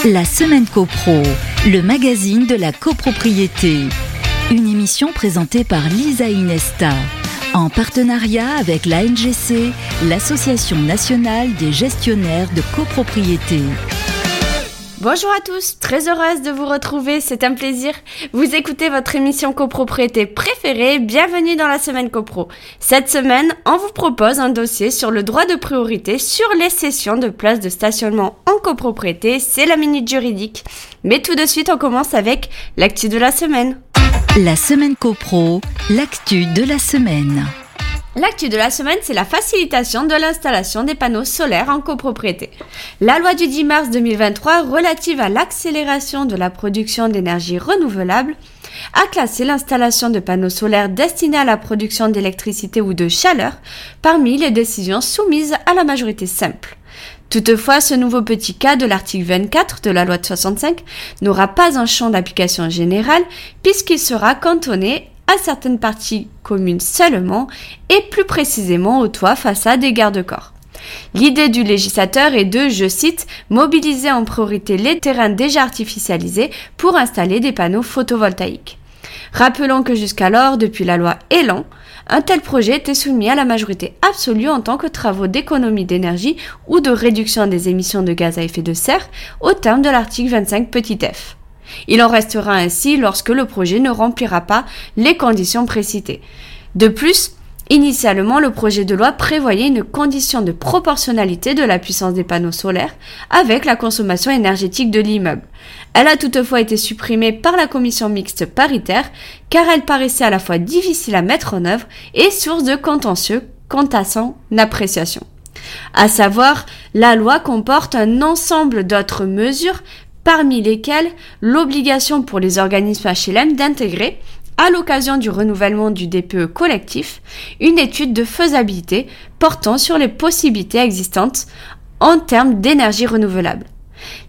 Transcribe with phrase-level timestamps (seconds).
[0.00, 1.22] La semaine copro,
[1.64, 3.86] le magazine de la copropriété.
[4.50, 6.92] Une émission présentée par Lisa Inesta,
[7.54, 9.72] en partenariat avec l'ANGC,
[10.08, 13.60] l'Association nationale des gestionnaires de copropriété.
[15.02, 17.92] Bonjour à tous, très heureuse de vous retrouver, c'est un plaisir.
[18.32, 22.46] Vous écoutez votre émission copropriété préférée, bienvenue dans la semaine copro.
[22.78, 27.16] Cette semaine, on vous propose un dossier sur le droit de priorité sur les cessions
[27.16, 30.62] de places de stationnement en copropriété, c'est la minute juridique.
[31.02, 33.80] Mais tout de suite, on commence avec l'actu de la semaine.
[34.38, 35.60] La semaine copro,
[35.90, 37.44] l'actu de la semaine.
[38.14, 42.50] L'actu de la semaine, c'est la facilitation de l'installation des panneaux solaires en copropriété.
[43.00, 48.36] La loi du 10 mars 2023 relative à l'accélération de la production d'énergie renouvelable
[48.92, 53.54] a classé l'installation de panneaux solaires destinés à la production d'électricité ou de chaleur
[54.02, 56.76] parmi les décisions soumises à la majorité simple.
[57.30, 60.84] Toutefois, ce nouveau petit cas de l'article 24 de la loi de 65
[61.22, 63.22] n'aura pas un champ d'application général
[63.62, 67.48] puisqu'il sera cantonné certaines parties communes seulement
[67.88, 70.52] et plus précisément au toit, façade et garde-corps.
[71.14, 76.96] L'idée du législateur est de, je cite, mobiliser en priorité les terrains déjà artificialisés pour
[76.96, 78.78] installer des panneaux photovoltaïques.
[79.32, 81.64] Rappelons que jusqu'alors, depuis la loi Elan,
[82.08, 86.36] un tel projet était soumis à la majorité absolue en tant que travaux d'économie d'énergie
[86.66, 89.08] ou de réduction des émissions de gaz à effet de serre
[89.40, 91.36] au terme de l'article 25 petit f.
[91.88, 94.64] Il en restera ainsi lorsque le projet ne remplira pas
[94.96, 96.20] les conditions précitées.
[96.74, 97.32] De plus,
[97.70, 102.52] Initialement, le projet de loi prévoyait une condition de proportionnalité de la puissance des panneaux
[102.52, 102.94] solaires
[103.30, 105.42] avec la consommation énergétique de l'immeuble.
[105.94, 109.10] Elle a toutefois été supprimée par la commission mixte paritaire
[109.48, 113.48] car elle paraissait à la fois difficile à mettre en œuvre et source de contentieux
[113.68, 115.22] quant à son appréciation.
[115.94, 119.82] À savoir, la loi comporte un ensemble d'autres mesures
[120.24, 124.18] parmi lesquelles l'obligation pour les organismes HLM d'intégrer,
[124.56, 127.22] à l'occasion du renouvellement du DPE collectif,
[127.60, 129.06] une étude de faisabilité
[129.38, 131.46] portant sur les possibilités existantes
[132.00, 133.66] en termes d'énergie renouvelable.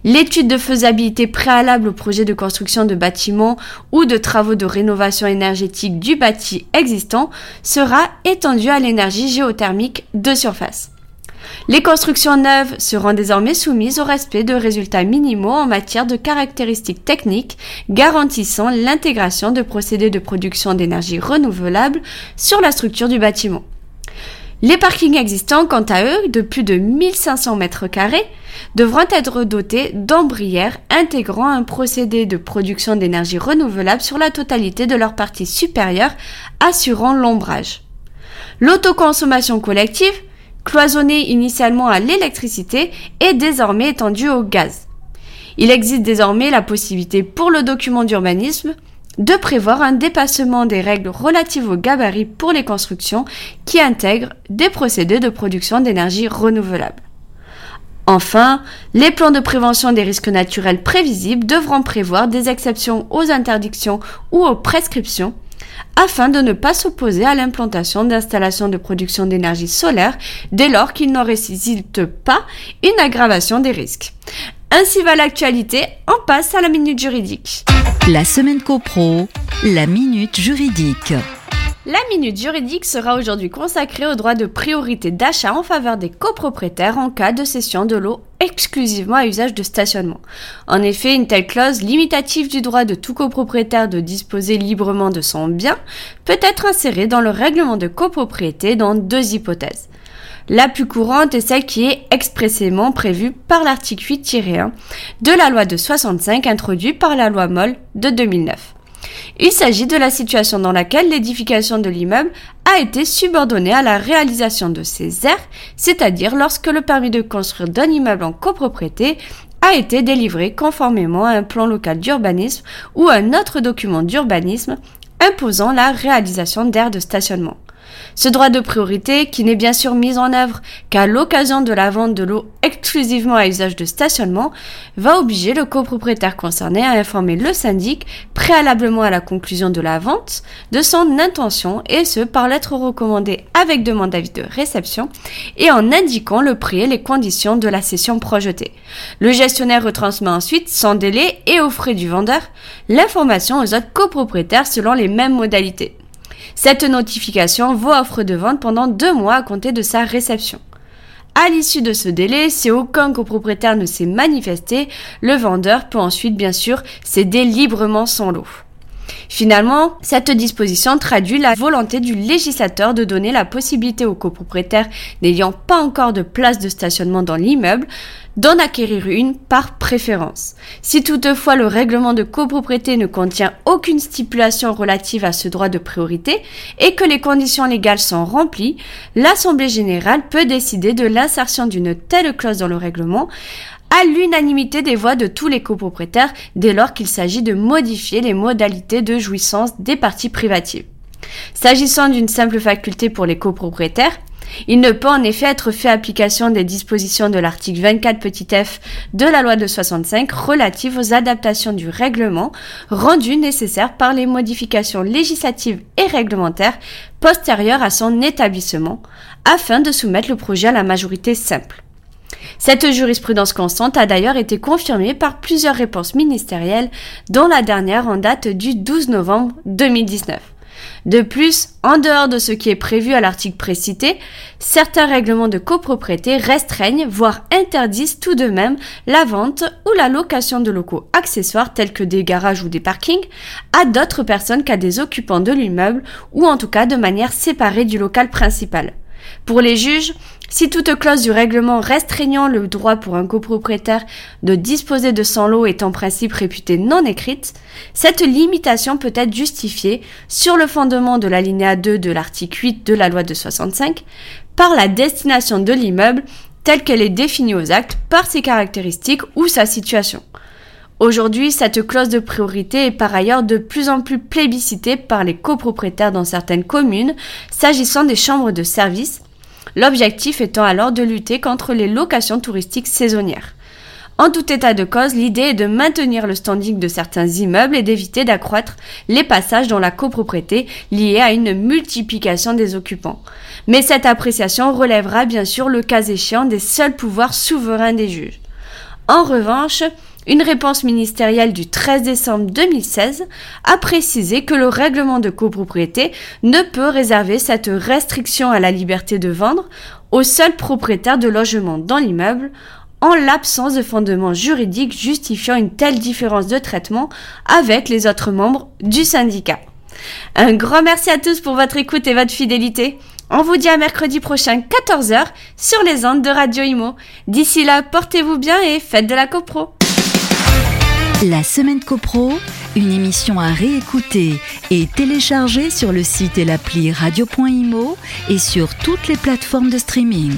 [0.04, 3.56] L'étude de faisabilité préalable au projet de construction de bâtiments
[3.92, 7.30] ou de travaux de rénovation énergétique du bâti existant
[7.62, 10.90] sera étendue à l'énergie géothermique de surface.
[11.68, 17.04] Les constructions neuves seront désormais soumises au respect de résultats minimaux en matière de caractéristiques
[17.04, 22.02] techniques garantissant l'intégration de procédés de production d'énergie renouvelable
[22.36, 23.64] sur la structure du bâtiment.
[24.62, 28.24] Les parkings existants, quant à eux, de plus de 1500 mètres carrés,
[28.76, 34.94] devront être dotés d'embrières intégrant un procédé de production d'énergie renouvelable sur la totalité de
[34.94, 36.12] leur partie supérieure,
[36.60, 37.82] assurant l'ombrage.
[38.60, 40.14] L'autoconsommation collective
[40.64, 44.88] cloisonné initialement à l'électricité, est désormais étendu au gaz.
[45.56, 48.74] Il existe désormais la possibilité pour le document d'urbanisme
[49.18, 53.24] de prévoir un dépassement des règles relatives au gabarit pour les constructions
[53.64, 57.02] qui intègrent des procédés de production d'énergie renouvelable.
[58.06, 64.00] Enfin, les plans de prévention des risques naturels prévisibles devront prévoir des exceptions aux interdictions
[64.30, 65.32] ou aux prescriptions
[65.96, 70.16] afin de ne pas s'opposer à l'implantation d'installations de production d'énergie solaire
[70.52, 72.42] dès lors qu'il n'en résulte pas
[72.82, 74.12] une aggravation des risques.
[74.70, 77.64] Ainsi va l'actualité, on passe à la minute juridique.
[78.08, 79.28] La semaine copro,
[79.62, 81.14] la minute juridique.
[81.86, 86.96] La minute juridique sera aujourd'hui consacrée au droit de priorité d'achat en faveur des copropriétaires
[86.96, 90.20] en cas de cession de l'eau exclusivement à usage de stationnement.
[90.66, 95.20] En effet, une telle clause limitative du droit de tout copropriétaire de disposer librement de
[95.20, 95.76] son bien
[96.24, 99.88] peut être insérée dans le règlement de copropriété dans deux hypothèses.
[100.48, 104.72] La plus courante est celle qui est expressément prévue par l'article 8-1
[105.22, 108.73] de la loi de 65 introduite par la loi Moll de 2009.
[109.38, 112.30] Il s'agit de la situation dans laquelle l'édification de l'immeuble
[112.64, 117.68] a été subordonnée à la réalisation de ses aires, c'est-à-dire lorsque le permis de construire
[117.68, 119.18] d'un immeuble en copropriété
[119.60, 122.64] a été délivré conformément à un plan local d'urbanisme
[122.94, 124.76] ou un autre document d'urbanisme
[125.20, 127.56] imposant la réalisation d'aires de stationnement.
[128.14, 130.60] Ce droit de priorité, qui n'est bien sûr mis en œuvre
[130.90, 134.52] qu'à l'occasion de la vente de l'eau exclusivement à usage de stationnement,
[134.96, 139.98] va obliger le copropriétaire concerné à informer le syndic préalablement à la conclusion de la
[139.98, 140.42] vente
[140.72, 145.08] de son intention et ce par lettre recommandée avec demande d'avis de réception
[145.56, 148.72] et en indiquant le prix et les conditions de la cession projetée.
[149.18, 152.40] Le gestionnaire retransmet ensuite, sans délai et aux frais du vendeur,
[152.88, 155.96] l'information aux autres copropriétaires selon les mêmes modalités.
[156.54, 160.60] Cette notification vaut offre de vente pendant deux mois à compter de sa réception.
[161.34, 164.88] À l'issue de ce délai, si aucun copropriétaire ne s'est manifesté,
[165.20, 168.46] le vendeur peut ensuite bien sûr céder librement son lot.
[169.28, 174.88] Finalement, cette disposition traduit la volonté du législateur de donner la possibilité aux copropriétaires
[175.22, 177.86] n'ayant pas encore de place de stationnement dans l'immeuble
[178.36, 180.54] d'en acquérir une par préférence.
[180.82, 185.78] Si toutefois le règlement de copropriété ne contient aucune stipulation relative à ce droit de
[185.78, 186.42] priorité
[186.78, 188.76] et que les conditions légales sont remplies,
[189.14, 193.28] l'Assemblée générale peut décider de l'insertion d'une telle clause dans le règlement
[193.94, 198.34] à l'unanimité des voix de tous les copropriétaires dès lors qu'il s'agit de modifier les
[198.34, 200.84] modalités de jouissance des parties privatives.
[201.54, 204.18] S'agissant d'une simple faculté pour les copropriétaires,
[204.66, 208.80] il ne peut en effet être fait application des dispositions de l'article 24 petit f
[209.14, 212.50] de la loi de 65 relative aux adaptations du règlement
[212.90, 216.78] rendues nécessaires par les modifications législatives et réglementaires
[217.20, 219.02] postérieures à son établissement
[219.44, 221.84] afin de soumettre le projet à la majorité simple.
[222.58, 226.90] Cette jurisprudence constante a d'ailleurs été confirmée par plusieurs réponses ministérielles,
[227.30, 230.40] dont la dernière en date du 12 novembre 2019.
[231.06, 234.18] De plus, en dehors de ce qui est prévu à l'article précité,
[234.58, 238.76] certains règlements de copropriété restreignent, voire interdisent tout de même
[239.06, 243.24] la vente ou la location de locaux accessoires tels que des garages ou des parkings
[243.78, 246.02] à d'autres personnes qu'à des occupants de l'immeuble
[246.32, 248.94] ou en tout cas de manière séparée du local principal.
[249.46, 250.14] Pour les juges,
[250.48, 254.04] si toute clause du règlement restreignant le droit pour un copropriétaire
[254.42, 257.54] de disposer de son lot est en principe réputée non écrite,
[257.92, 262.94] cette limitation peut être justifiée sur le fondement de l'alinéa 2 de l'article 8 de
[262.94, 264.04] la loi de 65
[264.56, 266.22] par la destination de l'immeuble
[266.62, 270.22] telle qu'elle est définie aux actes par ses caractéristiques ou sa situation.
[271.00, 275.36] Aujourd'hui, cette clause de priorité est par ailleurs de plus en plus plébiscitée par les
[275.36, 277.14] copropriétaires dans certaines communes
[277.50, 279.20] s'agissant des chambres de service
[279.76, 283.54] l'objectif étant alors de lutter contre les locations touristiques saisonnières.
[284.16, 287.82] En tout état de cause, l'idée est de maintenir le standing de certains immeubles et
[287.82, 288.76] d'éviter d'accroître
[289.08, 293.20] les passages dans la copropriété liés à une multiplication des occupants.
[293.66, 298.40] Mais cette appréciation relèvera bien sûr le cas échéant des seuls pouvoirs souverains des juges.
[299.08, 299.82] En revanche,
[300.26, 303.26] une réponse ministérielle du 13 décembre 2016
[303.64, 309.18] a précisé que le règlement de copropriété ne peut réserver cette restriction à la liberté
[309.18, 309.68] de vendre
[310.10, 312.50] aux seuls propriétaires de logements dans l'immeuble
[313.00, 317.10] en l'absence de fondement juridique justifiant une telle différence de traitement
[317.44, 319.60] avec les autres membres du syndicat.
[320.34, 322.98] Un grand merci à tous pour votre écoute et votre fidélité.
[323.30, 326.94] On vous dit à mercredi prochain 14h sur les ondes de Radio Imo.
[327.26, 329.74] D'ici là, portez-vous bien et faites de la copro.
[331.22, 332.32] La semaine copro,
[332.76, 334.34] une émission à réécouter
[334.70, 337.96] et télécharger sur le site et l'appli radio.imo
[338.28, 340.34] et sur toutes les plateformes de streaming.